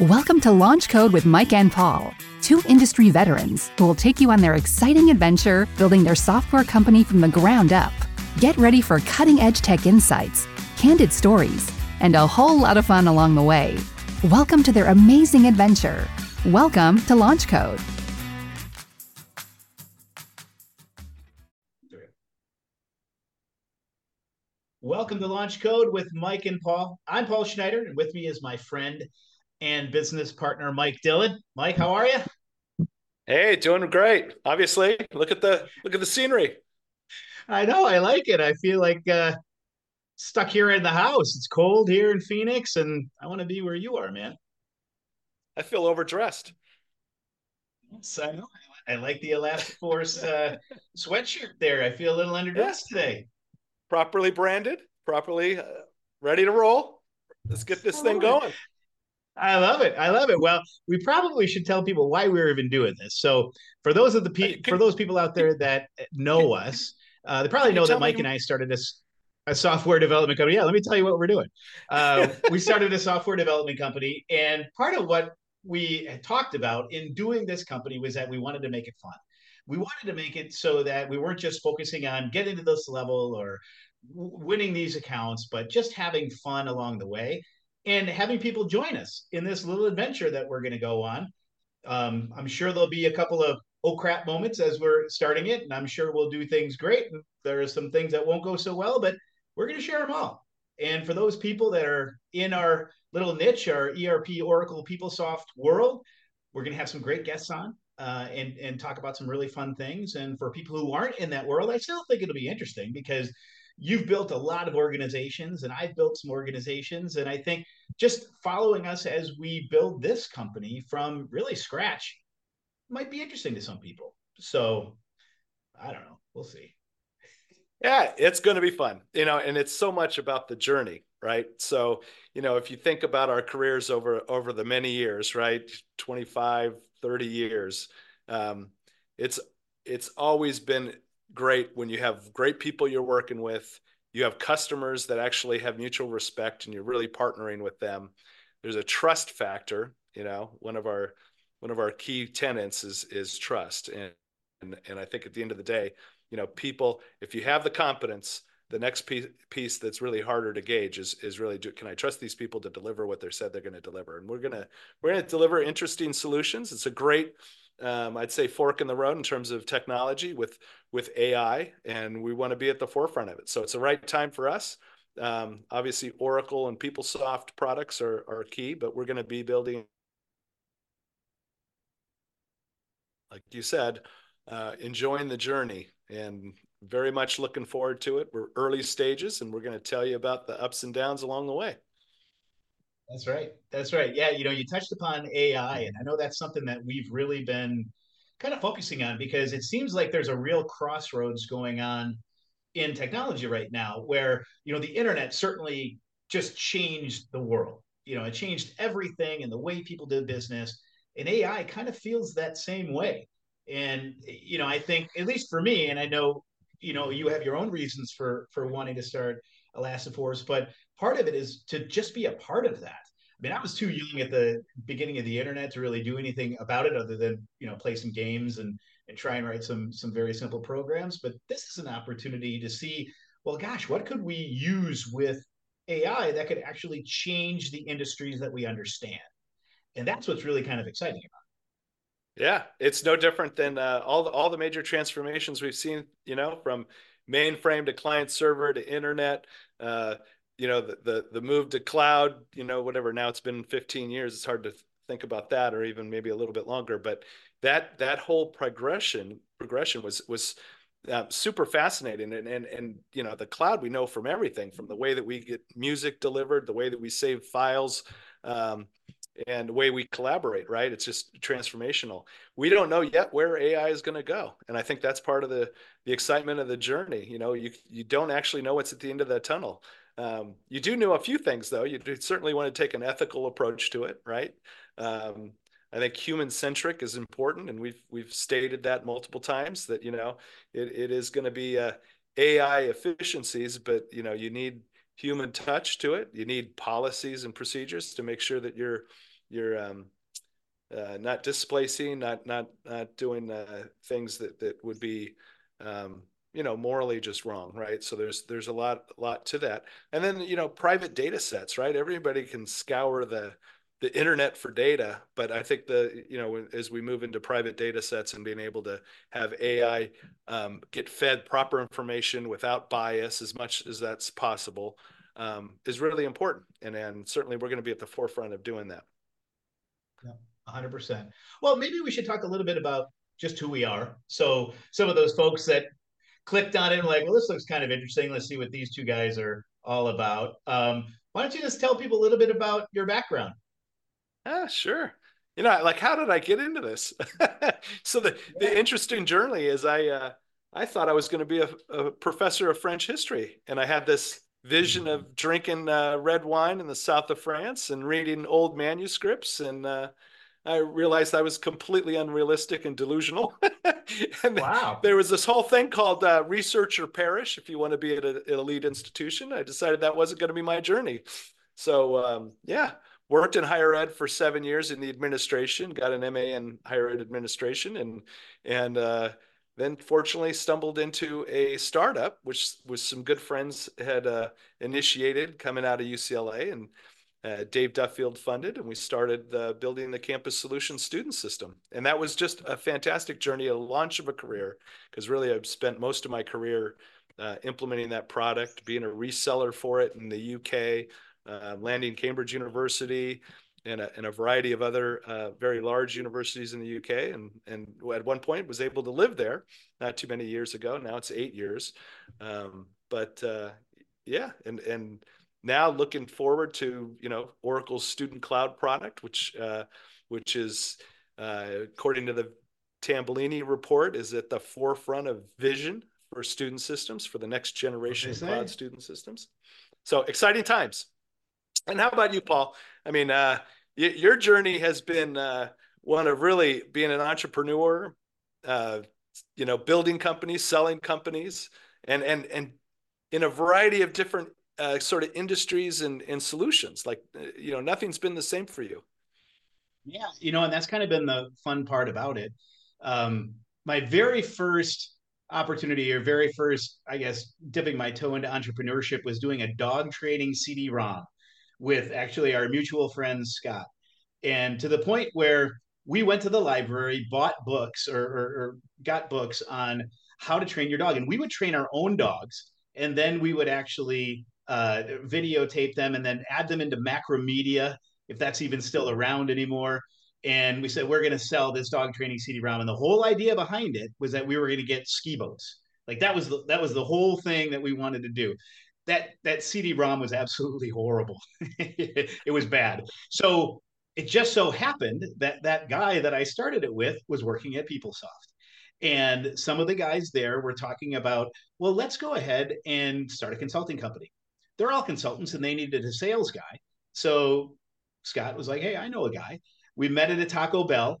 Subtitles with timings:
[0.00, 4.30] Welcome to Launch Code with Mike and Paul, two industry veterans who will take you
[4.30, 7.94] on their exciting adventure building their software company from the ground up.
[8.38, 10.46] Get ready for cutting edge tech insights,
[10.76, 13.78] candid stories, and a whole lot of fun along the way.
[14.24, 16.06] Welcome to their amazing adventure.
[16.44, 17.80] Welcome to Launch Code.
[24.82, 27.00] Welcome to Launch Code with Mike and Paul.
[27.08, 29.02] I'm Paul Schneider, and with me is my friend
[29.60, 31.38] and business partner Mike Dillon.
[31.54, 32.86] Mike, how are you?
[33.26, 34.34] Hey, doing great.
[34.44, 36.56] Obviously, look at the look at the scenery.
[37.48, 38.40] I know, I like it.
[38.40, 39.34] I feel like uh,
[40.16, 41.36] stuck here in the house.
[41.36, 44.36] It's cold here in Phoenix, and I want to be where you are, man.
[45.56, 46.52] I feel overdressed.
[47.90, 48.46] Yes, I know.
[48.88, 50.56] I like the Elastiforce uh,
[50.96, 51.82] sweatshirt there.
[51.82, 53.00] I feel a little underdressed yeah.
[53.00, 53.26] today.
[53.88, 55.64] Properly branded, properly uh,
[56.20, 57.02] ready to roll.
[57.48, 58.52] Let's get this thing going.
[59.36, 59.94] I love it.
[59.98, 60.40] I love it.
[60.40, 63.18] Well, we probably should tell people why we're even doing this.
[63.20, 63.52] So,
[63.82, 66.94] for those of the pe- for those people out there that know us,
[67.26, 69.02] uh, they probably know that Mike and I started this
[69.46, 70.56] a software development company.
[70.56, 71.46] Yeah, let me tell you what we're doing.
[71.88, 77.12] Uh, we started a software development company, and part of what we talked about in
[77.14, 79.12] doing this company was that we wanted to make it fun.
[79.66, 82.88] We wanted to make it so that we weren't just focusing on getting to this
[82.88, 83.58] level or
[84.14, 87.42] winning these accounts, but just having fun along the way
[87.86, 91.32] and having people join us in this little adventure that we're going to go on.
[91.86, 95.62] Um, I'm sure there'll be a couple of oh crap moments as we're starting it,
[95.62, 97.12] and I'm sure we'll do things great.
[97.12, 99.14] And there are some things that won't go so well, but
[99.54, 100.44] we're going to share them all.
[100.80, 106.02] And for those people that are in our little niche, our ERP, Oracle, PeopleSoft world,
[106.52, 109.48] we're going to have some great guests on uh, and and talk about some really
[109.48, 110.16] fun things.
[110.16, 113.32] And for people who aren't in that world, I still think it'll be interesting because
[113.78, 117.16] you've built a lot of organizations and I've built some organizations.
[117.16, 117.66] And I think
[117.98, 122.16] just following us as we build this company from really scratch
[122.88, 124.14] might be interesting to some people.
[124.38, 124.96] So
[125.80, 126.18] I don't know.
[126.34, 126.74] We'll see.
[127.82, 131.04] Yeah, it's going to be fun, you know, and it's so much about the journey,
[131.22, 131.46] right?
[131.58, 132.02] So,
[132.32, 135.70] you know, if you think about our careers over over the many years, right?
[135.98, 137.88] 25, 30 years,
[138.28, 138.70] um,
[139.18, 139.38] it's
[139.84, 140.94] it's always been
[141.34, 143.80] great when you have great people you're working with
[144.12, 148.08] you have customers that actually have mutual respect and you're really partnering with them.
[148.62, 151.12] There's a trust factor you know one of our
[151.60, 153.88] one of our key tenants is is trust.
[153.88, 154.12] And
[154.62, 155.92] and, and i think at the end of the day
[156.30, 160.52] you know people if you have the competence the next piece, piece that's really harder
[160.52, 163.30] to gauge is is really do, can I trust these people to deliver what they
[163.30, 164.66] said they're going to deliver and we're going to
[165.02, 167.34] we're to deliver interesting solutions it's a great
[167.82, 170.58] um, I'd say fork in the road in terms of technology with
[170.92, 173.48] with AI, and we want to be at the forefront of it.
[173.48, 174.78] So it's the right time for us.
[175.20, 179.84] Um, obviously, Oracle and PeopleSoft products are are key, but we're going to be building,
[183.30, 184.00] like you said,
[184.48, 186.54] uh, enjoying the journey and
[186.88, 188.28] very much looking forward to it.
[188.32, 191.46] We're early stages, and we're going to tell you about the ups and downs along
[191.46, 191.76] the way.
[193.08, 193.52] That's right.
[193.70, 194.14] That's right.
[194.14, 197.44] Yeah, you know, you touched upon AI, and I know that's something that we've really
[197.44, 197.86] been
[198.40, 202.18] kind of focusing on because it seems like there's a real crossroads going on
[202.74, 205.98] in technology right now where, you know, the internet certainly
[206.28, 207.80] just changed the world.
[208.04, 210.78] You know, it changed everything and the way people did business.
[211.16, 213.28] And AI kind of feels that same way.
[213.72, 216.44] And, you know, I think, at least for me, and I know,
[216.80, 219.42] you know, you have your own reasons for for wanting to start
[219.76, 223.00] Elastiforce, but part of it is to just be a part of that.
[223.38, 226.16] I mean, I was too young at the beginning of the internet to really do
[226.16, 228.78] anything about it other than you know play some games and
[229.08, 231.18] and try and write some some very simple programs.
[231.18, 233.08] But this is an opportunity to see,
[233.44, 235.38] well, gosh, what could we use with
[235.88, 239.20] AI that could actually change the industries that we understand?
[239.96, 241.40] And that's what's really kind of exciting about.
[241.40, 241.45] It.
[242.36, 246.04] Yeah, it's no different than uh, all the all the major transformations we've seen.
[246.24, 246.86] You know, from
[247.30, 249.46] mainframe to client server to internet.
[249.80, 250.16] Uh,
[250.58, 254.10] you know the, the the move to cloud you know whatever now it's been 15
[254.10, 254.72] years it's hard to
[255.06, 257.22] think about that or even maybe a little bit longer but
[257.60, 260.54] that that whole progression progression was was
[261.12, 264.86] uh, super fascinating and, and and you know the cloud we know from everything from
[264.88, 268.02] the way that we get music delivered the way that we save files
[268.42, 268.86] um,
[269.46, 272.24] and the way we collaborate right it's just transformational
[272.56, 275.44] we don't know yet where ai is going to go and i think that's part
[275.44, 275.70] of the
[276.04, 279.10] the excitement of the journey you know you you don't actually know what's at the
[279.10, 279.82] end of that tunnel
[280.18, 281.84] um, you do know a few things, though.
[281.84, 284.54] You certainly want to take an ethical approach to it, right?
[284.96, 285.52] Um,
[285.92, 290.10] I think human centric is important, and we've we've stated that multiple times that you
[290.10, 290.38] know
[290.72, 291.92] it, it is going to be uh,
[292.36, 294.82] AI efficiencies, but you know you need
[295.16, 296.28] human touch to it.
[296.32, 299.04] You need policies and procedures to make sure that you're
[299.48, 300.06] you're um,
[300.96, 305.34] uh, not displacing, not not not doing uh, things that that would be
[305.80, 306.22] um,
[306.52, 308.02] you know morally just wrong right?
[308.04, 309.84] So there's there's a lot lot to that.
[310.12, 311.96] And then you know private data sets right?
[311.96, 313.54] Everybody can scour the
[314.00, 317.76] the internet for data but i think the you know as we move into private
[317.76, 319.00] data sets and being able to
[319.30, 320.10] have ai
[320.48, 324.98] um, get fed proper information without bias as much as that's possible
[325.36, 328.62] um, is really important and and certainly we're going to be at the forefront of
[328.62, 329.04] doing that
[330.24, 330.32] yeah
[330.68, 331.28] 100%
[331.62, 333.06] well maybe we should talk a little bit about
[333.38, 335.86] just who we are so some of those folks that
[336.46, 338.30] clicked on it and like, well, this looks kind of interesting.
[338.30, 340.54] Let's see what these two guys are all about.
[340.66, 343.52] Um, why don't you just tell people a little bit about your background?
[344.46, 345.12] Ah, sure.
[345.56, 347.12] You know, like, how did I get into this?
[348.02, 350.32] so the the interesting journey is I uh,
[350.72, 353.86] I thought I was going to be a, a, professor of French history, and I
[353.86, 358.46] had this vision of drinking uh, red wine in the south of France and reading
[358.46, 360.08] old manuscripts and uh,
[360.66, 363.54] I realized I was completely unrealistic and delusional.
[364.42, 364.98] and wow.
[365.02, 368.16] there was this whole thing called uh, research or perish if you want to be
[368.16, 369.52] at a, an elite institution.
[369.52, 371.22] I decided that wasn't going to be my journey.
[371.76, 372.92] So, um, yeah,
[373.28, 377.08] worked in higher ed for seven years in the administration, got an MA in higher
[377.08, 378.22] ed administration, and,
[378.64, 379.30] and, uh,
[379.76, 384.48] then fortunately stumbled into a startup which was some good friends had uh,
[384.80, 386.88] initiated coming out of ucla and
[387.44, 391.76] uh, Dave Duffield funded, and we started the, building the Campus Solutions student system.
[391.92, 394.78] And that was just a fantastic journey, a launch of a career,
[395.10, 396.96] because really I've spent most of my career
[397.38, 401.06] uh, implementing that product, being a reseller for it in the UK,
[401.48, 403.40] uh, landing Cambridge University,
[403.86, 407.32] and a, and a variety of other uh, very large universities in the UK.
[407.34, 409.64] And, and at one point was able to live there
[410.00, 410.98] not too many years ago.
[410.98, 411.92] Now it's eight years.
[412.40, 413.70] Um, but uh,
[414.24, 415.22] yeah, and, and
[415.62, 419.84] now looking forward to you know Oracle's Student Cloud product, which uh,
[420.28, 420.98] which is
[421.38, 422.52] uh, according to the
[423.02, 426.02] Tambellini report, is at the forefront of vision
[426.32, 429.48] for student systems for the next generation of cloud student systems.
[430.04, 431.06] So exciting times.
[431.86, 432.74] And how about you, Paul?
[433.04, 433.58] I mean, uh,
[433.96, 435.70] y- your journey has been uh,
[436.00, 438.14] one of really being an entrepreneur,
[438.64, 439.00] uh,
[439.56, 441.70] you know, building companies, selling companies,
[442.04, 442.72] and and and
[443.32, 447.06] in a variety of different uh, sort of industries and, and solutions.
[447.06, 449.02] Like uh, you know nothing's been the same for you.
[450.04, 452.52] Yeah you know and that's kind of been the fun part about it.
[453.02, 455.12] Um, my very first
[455.50, 460.10] opportunity or very first i guess dipping my toe into entrepreneurship was doing a dog
[460.10, 461.24] training cd-rom
[461.78, 463.86] with actually our mutual friend scott
[464.42, 465.72] and to the point where
[466.06, 470.02] we went to the library bought books or, or, or got books on
[470.38, 473.52] how to train your dog and we would train our own dogs and then we
[473.52, 477.96] would actually uh, videotape them and then add them into Macromedia,
[478.28, 480.00] if that's even still around anymore.
[480.44, 482.80] And we said, we're going to sell this dog training CD-ROM.
[482.80, 485.80] And the whole idea behind it was that we were going to get ski boats.
[486.06, 488.54] Like that was the, that was the whole thing that we wanted to do.
[489.06, 491.40] That that CD-ROM was absolutely horrible.
[491.78, 493.04] it was bad.
[493.30, 493.82] So
[494.16, 497.88] it just so happened that that guy that I started it with was working at
[497.88, 498.24] PeopleSoft.
[499.02, 501.48] And some of the guys there were talking about,
[501.78, 504.32] well, let's go ahead and start a consulting company
[504.76, 506.78] they're all consultants and they needed a sales guy.
[507.12, 507.74] So
[508.22, 509.60] Scott was like, Hey, I know a guy.
[509.96, 511.20] We met at a Taco Bell.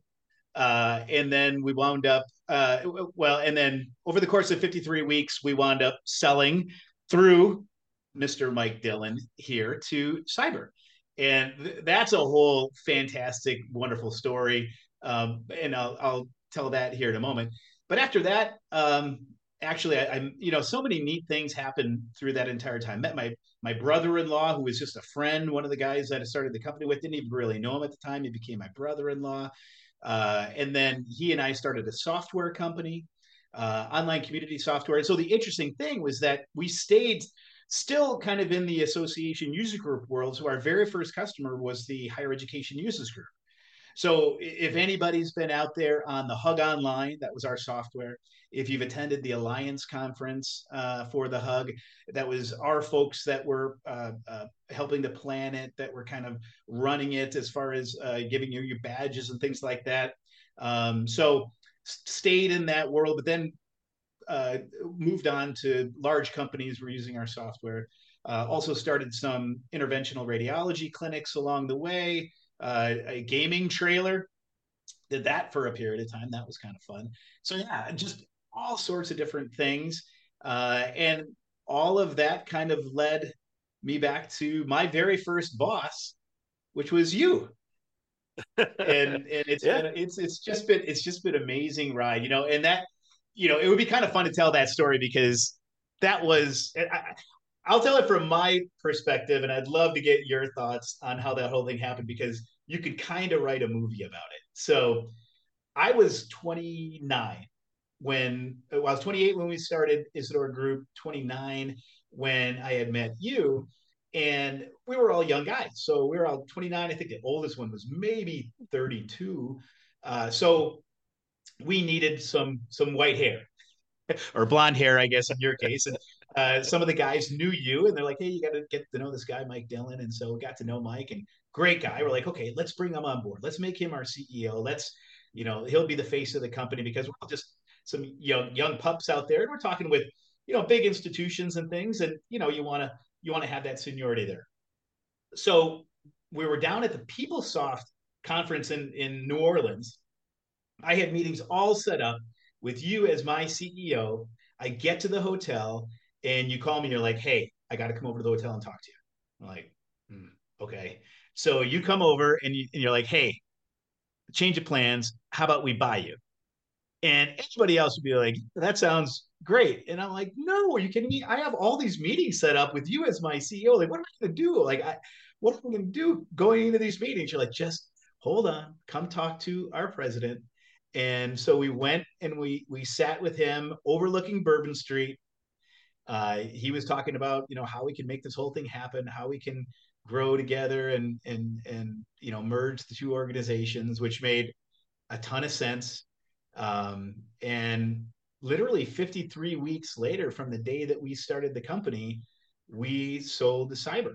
[0.54, 2.78] Uh, and then we wound up, uh,
[3.14, 6.70] well, and then over the course of 53 weeks, we wound up selling
[7.10, 7.66] through
[8.16, 8.52] Mr.
[8.52, 10.68] Mike Dillon here to Sciber.
[11.18, 14.70] And th- that's a whole fantastic, wonderful story.
[15.02, 17.50] Um, and I'll, I'll tell that here in a moment.
[17.88, 19.18] But after that, um,
[19.62, 23.00] actually, I, am you know, so many neat things happened through that entire time.
[23.00, 26.24] Met my my brother-in-law, who was just a friend, one of the guys that I
[26.24, 27.00] started the company with.
[27.00, 28.24] Didn't even really know him at the time.
[28.24, 29.50] He became my brother-in-law,
[30.02, 33.06] uh, and then he and I started a software company,
[33.54, 34.98] uh, online community software.
[34.98, 37.24] And so the interesting thing was that we stayed
[37.68, 40.36] still kind of in the association user group world.
[40.36, 43.26] So our very first customer was the higher education users group.
[43.96, 48.18] So if anybody's been out there on the HEUG Online, that was our software.
[48.52, 51.72] If you've attended the Alliance conference uh, for the HEUG,
[52.12, 56.26] that was our folks that were uh, uh, helping to plan it, that were kind
[56.26, 56.36] of
[56.68, 60.12] running it as far as uh, giving you your badges and things like that.
[60.58, 61.50] Um, so
[61.84, 63.52] stayed in that world, but then
[64.28, 64.58] uh,
[64.98, 67.88] moved on to large companies were using our software.
[68.24, 74.28] Uh, also started some interventional radiology clinics along the way uh, a gaming trailer.
[75.10, 76.30] Did that for a period of time.
[76.30, 77.08] That was kind of fun.
[77.42, 80.02] So yeah, just all sorts of different things,
[80.44, 81.24] uh, and
[81.66, 83.32] all of that kind of led
[83.82, 86.14] me back to my very first boss,
[86.72, 87.48] which was you.
[88.58, 89.82] and and it's yeah.
[89.82, 92.86] been, it's it's just been it's just been amazing ride, you know, and that
[93.36, 95.56] you know it would be kind of fun to tell that story because
[96.00, 97.00] that was I,
[97.66, 101.34] I'll tell it from my perspective, and I'd love to get your thoughts on how
[101.34, 104.42] that whole thing happened because you could kind of write a movie about it.
[104.54, 105.08] So
[105.74, 107.46] I was 29
[108.00, 111.76] when well, I was 28 when we started Isidore Group, 29
[112.10, 113.68] when I had met you.
[114.14, 115.70] And we were all young guys.
[115.74, 116.90] So we were all 29.
[116.90, 119.58] I think the oldest one was maybe 32.
[120.02, 120.82] Uh, so
[121.64, 123.40] we needed some some white hair
[124.34, 125.86] or blonde hair, I guess, in your case.
[125.86, 125.98] And
[126.36, 128.84] uh, some of the guys knew you and they're like, hey, you got to get
[128.92, 130.00] to know this guy, Mike Dillon.
[130.00, 132.00] And so we got to know Mike and great guy.
[132.02, 133.40] We're like, okay, let's bring him on board.
[133.42, 134.62] Let's make him our CEO.
[134.62, 134.94] Let's,
[135.32, 138.76] you know, he'll be the face of the company because we're just some young young
[138.76, 140.02] pups out there, and we're talking with
[140.46, 143.50] you know big institutions and things, and you know you want to you want to
[143.50, 144.46] have that seniority there.
[145.34, 145.86] So
[146.32, 147.84] we were down at the PeopleSoft
[148.24, 149.98] conference in in New Orleans.
[150.82, 152.18] I had meetings all set up
[152.60, 154.26] with you as my CEO.
[154.60, 155.88] I get to the hotel
[156.24, 158.30] and you call me and you're like, "Hey, I got to come over to the
[158.30, 159.72] hotel and talk to you." I'm like,
[160.10, 160.28] hmm,
[160.60, 161.00] "Okay."
[161.34, 163.40] So you come over and, you, and you're like, "Hey,
[164.32, 165.12] change of plans.
[165.30, 166.16] How about we buy you?"
[167.02, 169.84] And anybody else would be like, that sounds great.
[169.88, 171.22] And I'm like, no, are you kidding me?
[171.22, 173.76] I have all these meetings set up with you as my CEO.
[173.76, 174.62] Like, what am I going to do?
[174.62, 174.96] Like, I,
[175.40, 177.30] what am I going to do going into these meetings?
[177.30, 180.40] You're like, just hold on, come talk to our president.
[180.96, 185.18] And so we went and we we sat with him overlooking Bourbon Street.
[186.08, 189.06] Uh, he was talking about you know how we can make this whole thing happen,
[189.06, 189.66] how we can
[190.06, 194.50] grow together and and and you know merge the two organizations, which made
[195.10, 196.04] a ton of sense.
[196.56, 198.06] Um, and
[198.40, 202.22] literally 53 weeks later from the day that we started the company,
[202.70, 204.14] we sold the Sciber.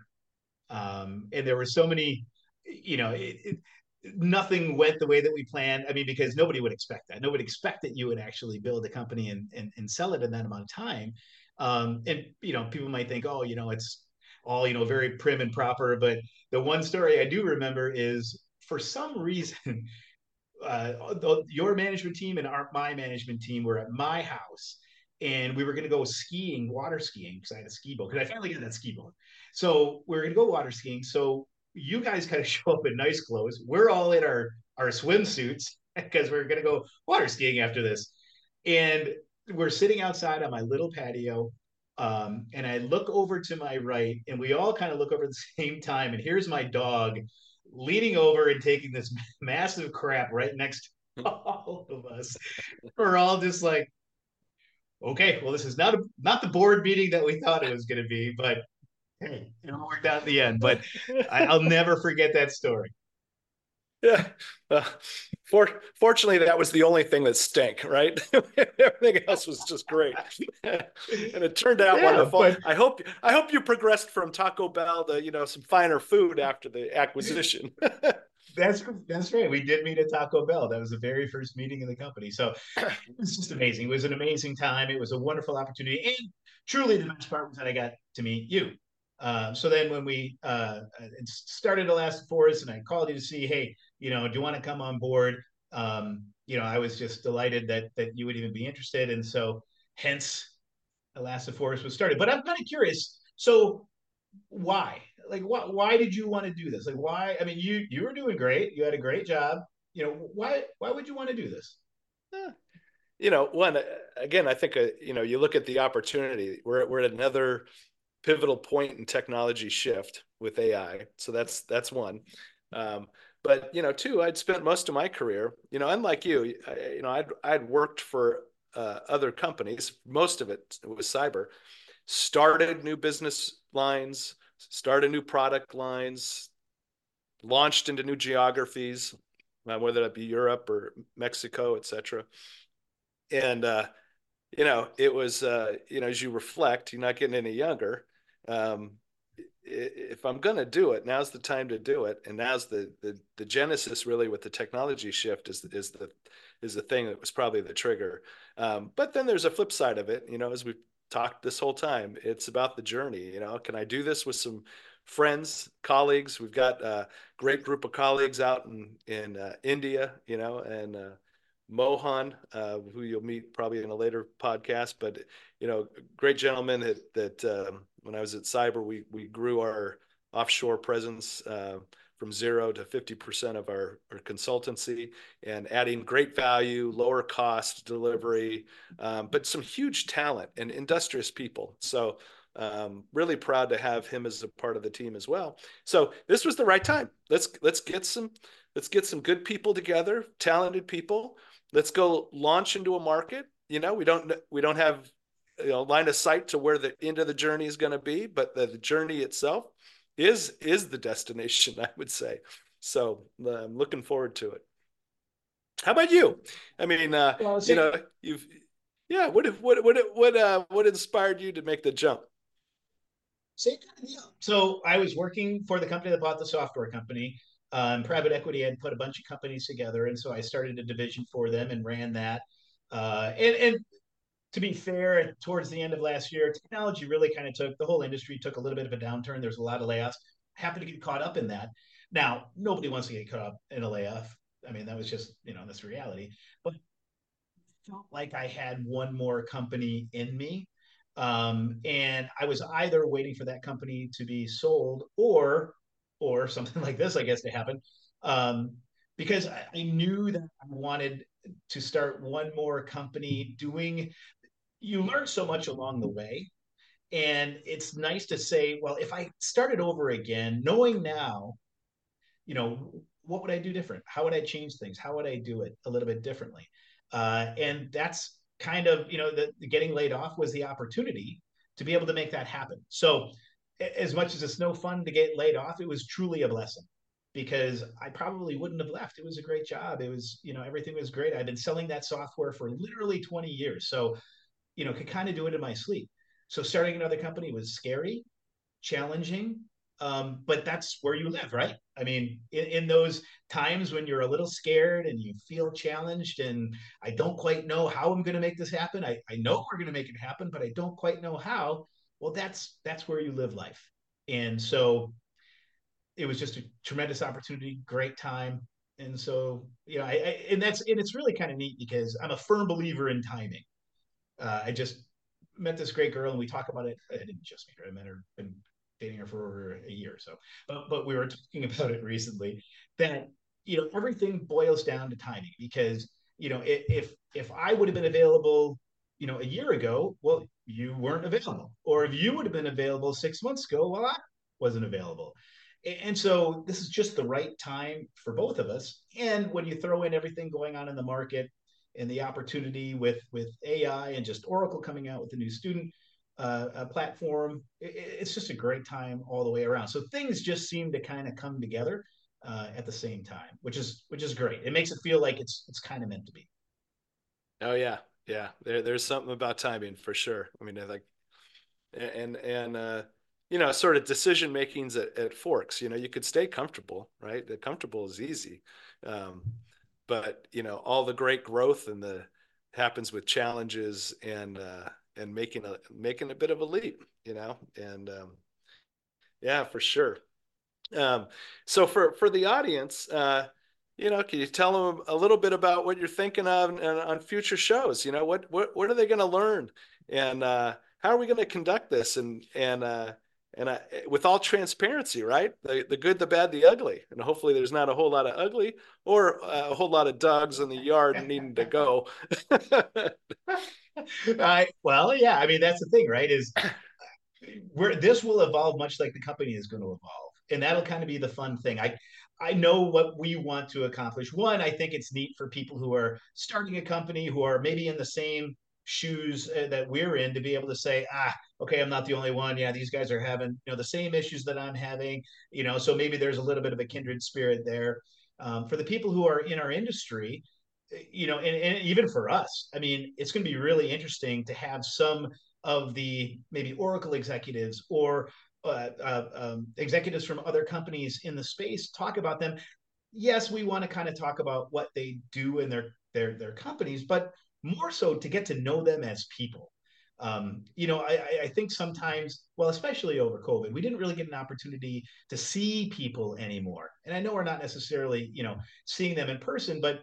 [0.72, 2.26] Um, and there were so many,
[2.66, 3.58] you know, it, it,
[4.04, 5.86] nothing went the way that we planned.
[5.90, 7.22] I mean, because nobody would expect that.
[7.22, 10.32] Nobody expect that you would actually build a company and, and, and sell it in
[10.32, 11.14] that amount of time.
[11.60, 14.04] Um, and, you know, people might think, oh, you know, it's
[14.44, 15.96] all, you know, very prim and proper.
[15.98, 16.20] But
[16.52, 19.58] the one story I do remember is for some reason,
[20.66, 20.94] uh,
[21.48, 24.78] your management team and our, my management team were at my house
[25.22, 28.10] and we were going to go skiing, water skiing, because I had a ski boat.
[28.12, 29.14] Because I finally got that ski boat.
[29.54, 31.04] So we are going to go water skiing.
[31.04, 33.64] So you guys kind of show up in nice clothes.
[33.66, 38.12] We're all in our our swimsuits because we're going to go water skiing after this.
[38.66, 39.10] And
[39.54, 41.52] we're sitting outside on my little patio.
[41.98, 45.24] Um, and I look over to my right, and we all kind of look over
[45.24, 46.14] at the same time.
[46.14, 47.20] And here's my dog
[47.74, 52.36] leaning over and taking this massive crap right next to all of us.
[52.98, 53.88] We're all just like,
[55.04, 57.86] okay, well, this is not a, not the board meeting that we thought it was
[57.86, 58.60] going to be, but
[59.28, 60.60] hey, it all worked out in the end.
[60.60, 60.82] But
[61.32, 62.92] I, I'll never forget that story.
[64.02, 64.28] Yeah.
[64.72, 64.84] Uh,
[65.46, 68.20] for, fortunately, that was the only thing that stank, right?
[68.80, 70.16] Everything else was just great,
[70.64, 70.84] and
[71.44, 72.40] it turned out yeah, wonderful.
[72.40, 72.60] But...
[72.66, 76.40] I hope I hope you progressed from Taco Bell to you know some finer food
[76.40, 77.70] after the acquisition.
[78.56, 79.52] that's that's right.
[79.52, 80.68] We did meet at Taco Bell.
[80.68, 82.32] That was the very first meeting in the company.
[82.32, 83.86] So it was just amazing.
[83.86, 84.90] It was an amazing time.
[84.90, 86.30] It was a wonderful opportunity, and
[86.66, 88.72] truly the best part was that I got to meet you.
[89.22, 90.80] Uh, so then when we uh,
[91.26, 94.62] started Elastic and I called you to see, hey, you know, do you want to
[94.62, 95.36] come on board?
[95.72, 99.24] Um, you know, I was just delighted that that you would even be interested, and
[99.24, 99.64] so
[99.96, 100.44] hence
[101.16, 102.18] Elastiforce was started.
[102.18, 103.20] But I'm kind of curious.
[103.36, 103.88] So
[104.50, 105.02] why?
[105.30, 105.74] Like, what?
[105.74, 106.88] Why did you want to do this?
[106.88, 107.38] Like, why?
[107.40, 108.74] I mean, you you were doing great.
[108.74, 109.60] You had a great job.
[109.94, 111.78] You know, why why would you want to do this?
[112.34, 112.50] Yeah.
[113.20, 113.78] You know, one
[114.18, 116.60] again, I think uh, you know, you look at the opportunity.
[116.66, 117.68] We're we're at another
[118.24, 121.06] pivotal point in technology shift with AI.
[121.18, 122.22] So that's that's one.
[122.74, 123.08] Um,
[123.44, 126.94] but you know, two, I'd spent most of my career, you know, unlike you, I,
[126.96, 128.44] you know, I'd I'd worked for
[128.76, 129.94] uh, other companies.
[130.06, 131.46] Most of it was Sciber.
[132.06, 136.50] Started new business lines, started new product lines,
[137.44, 139.16] launched into new geographies,
[139.70, 142.24] uh, whether that be Europe or Mexico, et cetera.
[143.32, 143.86] And uh,
[144.58, 148.06] you know, it was uh, you know, as you reflect, you're not getting any younger.
[148.48, 148.92] Um,
[149.64, 152.22] if I'm going to do it, now's the time to do it.
[152.26, 156.10] And now's the, the, the genesis really with the technology shift is, is the,
[156.62, 158.22] is the thing that was probably the trigger.
[158.58, 160.76] Um, but then there's a flip side of it, you know, as we've
[161.10, 164.36] talked this whole time, it's about the journey, you know, can I do this with
[164.36, 164.64] some
[165.06, 166.40] friends, colleagues?
[166.40, 167.08] We've got a
[167.38, 171.10] great group of colleagues out in, in uh, India, you know, and, uh,
[171.72, 175.20] Mohan, uh, who you'll meet probably in a later podcast, but
[175.62, 179.62] you know, great gentleman that that um, when I was at Sciber, we we grew
[179.62, 179.98] our
[180.34, 181.80] offshore presence uh,
[182.18, 185.10] from zero to 50% of our, our consultancy
[185.42, 188.66] and adding great value, lower cost delivery,
[189.00, 191.76] um, but some huge talent and industrious people.
[191.80, 192.20] So
[192.56, 195.58] um, really proud to have him as a part of the team as well.
[195.84, 197.10] So this was the right time.
[197.30, 198.30] Let's let's get some
[198.76, 201.38] let's get some good people together, talented people.
[201.74, 203.46] Let's go launch into a market.
[203.68, 205.10] You know, we don't we don't have
[205.64, 208.00] you know line of sight to where the end of the journey is going to
[208.00, 209.66] be, but the, the journey itself
[210.18, 212.40] is is the destination, I would say.
[212.80, 214.62] So uh, I'm looking forward to it.
[215.84, 216.40] How about you?
[216.78, 218.46] I mean, uh, well, you know, you've
[219.10, 219.28] yeah.
[219.28, 222.22] What what what what uh, what inspired you to make the jump?
[223.56, 224.34] Same kind of deal.
[224.40, 227.40] So I was working for the company that bought the software company.
[227.74, 230.84] Um, private equity had put a bunch of companies together, and so I started a
[230.84, 232.42] division for them and ran that.
[232.92, 233.78] Uh, and and
[234.54, 237.86] to be fair, towards the end of last year, technology really kind of took the
[237.86, 239.42] whole industry took a little bit of a downturn.
[239.42, 240.16] There's a lot of layoffs.
[240.54, 241.70] Happened to get caught up in that.
[242.12, 244.36] Now, nobody wants to get caught up in a layoff.
[244.68, 246.32] I mean, that was just, you know, that's reality.
[246.64, 246.74] But
[247.90, 250.68] felt like I had one more company in me.
[251.18, 255.74] Um, and I was either waiting for that company to be sold or
[256.20, 257.82] or something like this, I guess, to happen.
[258.24, 258.76] Um,
[259.18, 261.26] because I, I knew that I wanted
[261.70, 264.12] to start one more company doing
[264.82, 266.52] you learn so much along the way.
[267.14, 271.56] And it's nice to say, well, if I started over again, knowing now,
[272.46, 274.04] you know, what would I do different?
[274.06, 274.98] How would I change things?
[274.98, 276.68] How would I do it a little bit differently?
[277.12, 281.42] Uh, and that's kind of, you know, the, the getting laid off was the opportunity
[281.78, 282.80] to be able to make that happen.
[282.90, 283.32] So,
[283.98, 286.84] as much as it's no fun to get laid off, it was truly a blessing
[287.34, 289.18] because I probably wouldn't have left.
[289.18, 290.02] It was a great job.
[290.02, 291.34] It was, you know, everything was great.
[291.34, 293.88] I've been selling that software for literally 20 years.
[293.90, 294.18] So
[294.76, 296.10] you know, could kind of do it in my sleep.
[296.48, 298.24] So starting another company was scary,
[298.82, 299.60] challenging,
[300.02, 301.76] um, but that's where you live, right?
[301.96, 306.40] I mean, in, in, those times when you're a little scared and you feel challenged,
[306.40, 309.06] and I don't quite know how I'm going to make this happen.
[309.06, 311.86] I, I know we're going to make it happen, but I don't quite know how.
[312.20, 313.80] Well, that's that's where you live life,
[314.28, 315.14] and so
[316.18, 318.62] it was just a tremendous opportunity, great time,
[318.98, 322.18] and so you know, I, I and that's and it's really kind of neat because
[322.22, 323.64] I'm a firm believer in timing
[324.40, 325.04] uh, I just
[325.58, 326.98] met this great girl and we talk about it.
[327.12, 327.90] I didn't just meet her.
[327.90, 328.54] I met her, been
[329.00, 330.34] dating her for over a year or so.
[330.68, 332.64] But but we were talking about it recently
[332.98, 333.30] that
[333.66, 337.96] you know everything boils down to timing because you know if if I would have
[337.96, 338.80] been available
[339.20, 342.68] you know a year ago, well you weren't available, or if you would have been
[342.68, 344.18] available six months ago, well I
[344.60, 345.34] wasn't available.
[345.84, 349.02] And so this is just the right time for both of us.
[349.18, 351.50] And when you throw in everything going on in the market,
[351.98, 355.92] and the opportunity with with AI and just Oracle coming out with a new student
[356.38, 357.62] uh, platform.
[357.80, 359.88] It, it's just a great time all the way around.
[359.88, 362.04] So things just seem to kind of come together
[362.46, 364.62] uh, at the same time, which is which is great.
[364.64, 366.48] It makes it feel like it's it's kind of meant to be.
[367.62, 368.50] Oh yeah, yeah.
[368.64, 370.50] There, there's something about timing for sure.
[370.60, 371.04] I mean, like,
[371.94, 373.04] and and uh,
[373.50, 375.82] you know, sort of decision makings at, at forks.
[375.82, 377.46] You know, you could stay comfortable, right?
[377.46, 378.64] The comfortable is easy.
[379.06, 379.44] Um,
[380.12, 382.26] but you know all the great growth and the
[382.74, 387.34] happens with challenges and uh, and making a making a bit of a leap you
[387.34, 388.32] know and um,
[389.42, 390.18] yeah for sure.
[390.94, 391.28] Um,
[391.66, 393.48] so for for the audience uh,
[393.96, 396.82] you know can you tell them a little bit about what you're thinking of on,
[396.82, 398.06] on future shows?
[398.06, 399.72] You know what what what are they going to learn?
[400.10, 402.18] And uh, how are we going to conduct this?
[402.18, 403.14] And and uh,
[403.56, 405.52] and I, with all transparency, right?
[405.64, 408.38] The, the good, the bad, the ugly, and hopefully there's not a whole lot of
[408.38, 412.08] ugly or a whole lot of dogs in the yard needing to go.
[414.40, 416.32] I, well, yeah, I mean that's the thing, right?
[416.32, 416.54] Is
[417.74, 421.04] where this will evolve much like the company is going to evolve, and that'll kind
[421.04, 421.80] of be the fun thing.
[421.80, 421.98] I
[422.40, 424.34] I know what we want to accomplish.
[424.34, 427.88] One, I think it's neat for people who are starting a company who are maybe
[427.88, 431.82] in the same shoes uh, that we're in to be able to say, ah, okay,
[431.82, 432.58] I'm not the only one.
[432.58, 435.24] Yeah, these guys are having you know the same issues that I'm having.
[435.52, 438.02] You know, so maybe there's a little bit of a kindred spirit there.
[438.40, 440.44] Um, for the people who are in our industry,
[441.12, 444.44] you know, and, and even for us, I mean, it's going to be really interesting
[444.46, 445.28] to have some
[445.64, 448.30] of the maybe Oracle executives or
[448.64, 452.58] uh, uh, um, executives from other companies in the space talk about them.
[453.14, 456.54] Yes, we want to kind of talk about what they do in their their their
[456.54, 457.32] companies, but
[457.64, 459.72] more so to get to know them as people.
[460.22, 464.28] Um, you know, I, I think sometimes, well, especially over COVID, we didn't really get
[464.28, 466.92] an opportunity to see people anymore.
[467.06, 470.02] And I know we're not necessarily, you know, seeing them in person, but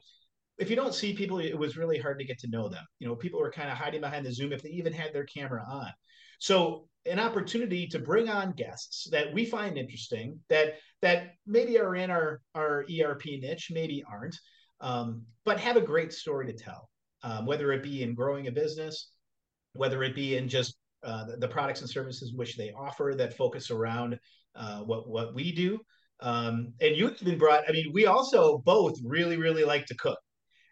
[0.59, 2.85] if you don't see people, it was really hard to get to know them.
[2.99, 5.25] You know, people were kind of hiding behind the Zoom if they even had their
[5.25, 5.93] camera on.
[6.41, 11.95] So an opportunity to bring on guests that we find interesting that that maybe are
[11.95, 14.37] in our our ERP niche, maybe aren't,
[14.81, 16.89] um, but have a great story to tell.
[17.25, 19.11] Um, whether it be in growing a business,
[19.79, 23.37] whether it be in just uh, the, the, products and services which they offer that
[23.37, 24.19] focus around
[24.57, 25.81] uh, what what we do.
[26.21, 27.69] Um, and you even brought.
[27.69, 30.19] I mean, we also both really really like to cook.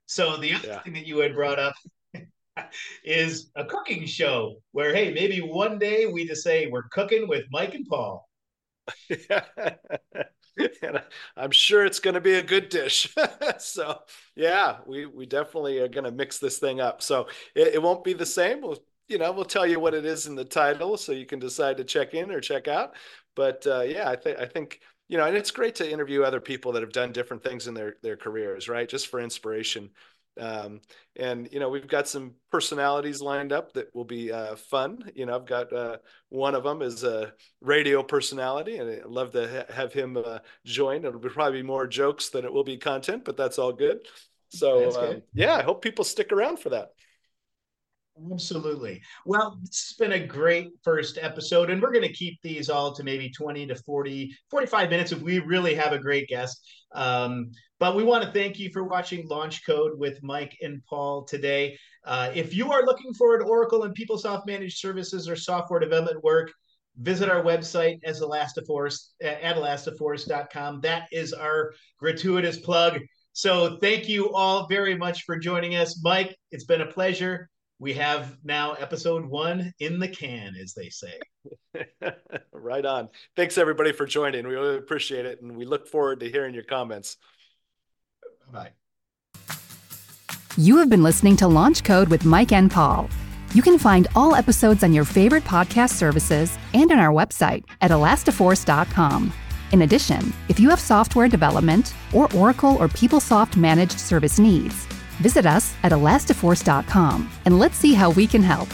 [0.06, 0.82] So the other yeah.
[0.82, 1.74] thing that you had brought up
[3.04, 7.44] is a cooking show where hey maybe one day we just say we're cooking with
[7.50, 8.26] mike and paul
[10.82, 11.02] and
[11.36, 13.14] i'm sure it's going to be a good dish
[13.58, 13.98] so
[14.34, 18.04] yeah we we definitely are going to mix this thing up so it, it won't
[18.04, 20.96] be the same we'll you know we'll tell you what it is in the title
[20.96, 22.94] so you can decide to check in or check out
[23.34, 26.40] but uh, yeah i think i think you know and it's great to interview other
[26.40, 29.90] people that have done different things in their their careers right just for inspiration
[30.38, 30.80] um,
[31.16, 35.10] and you know we've got some personalities lined up that will be uh, fun.
[35.14, 35.96] You know, I've got uh,
[36.28, 40.40] one of them is a radio personality, and I'd love to ha- have him uh,
[40.64, 41.04] join.
[41.04, 44.00] It'll be probably more jokes than it will be content, but that's all good.
[44.50, 46.90] So um, yeah, I hope people stick around for that.
[48.32, 49.02] Absolutely.
[49.26, 52.92] Well, this has been a great first episode, and we're going to keep these all
[52.94, 56.66] to maybe 20 to 40, 45 minutes if we really have a great guest.
[56.92, 61.24] Um, but we want to thank you for watching Launch Code with Mike and Paul
[61.24, 61.76] today.
[62.04, 66.24] Uh, if you are looking for an Oracle and PeopleSoft managed services or software development
[66.24, 66.50] work,
[66.98, 70.80] visit our website as Elastiforce at elastiforce.com.
[70.80, 72.98] That is our gratuitous plug.
[73.34, 76.00] So thank you all very much for joining us.
[76.02, 80.88] Mike, it's been a pleasure we have now episode one in the can, as they
[80.88, 81.20] say.
[82.52, 83.08] right on.
[83.36, 84.46] Thanks everybody for joining.
[84.46, 87.16] We really appreciate it, and we look forward to hearing your comments.
[88.50, 88.70] Bye.
[90.56, 93.10] You have been listening to Launch Code with Mike and Paul.
[93.52, 97.90] You can find all episodes on your favorite podcast services and on our website at
[97.90, 99.32] elastiforce.com.
[99.72, 104.86] In addition, if you have software development or Oracle or PeopleSoft managed service needs,
[105.20, 108.68] Visit us at elastiforce.com and let's see how we can help.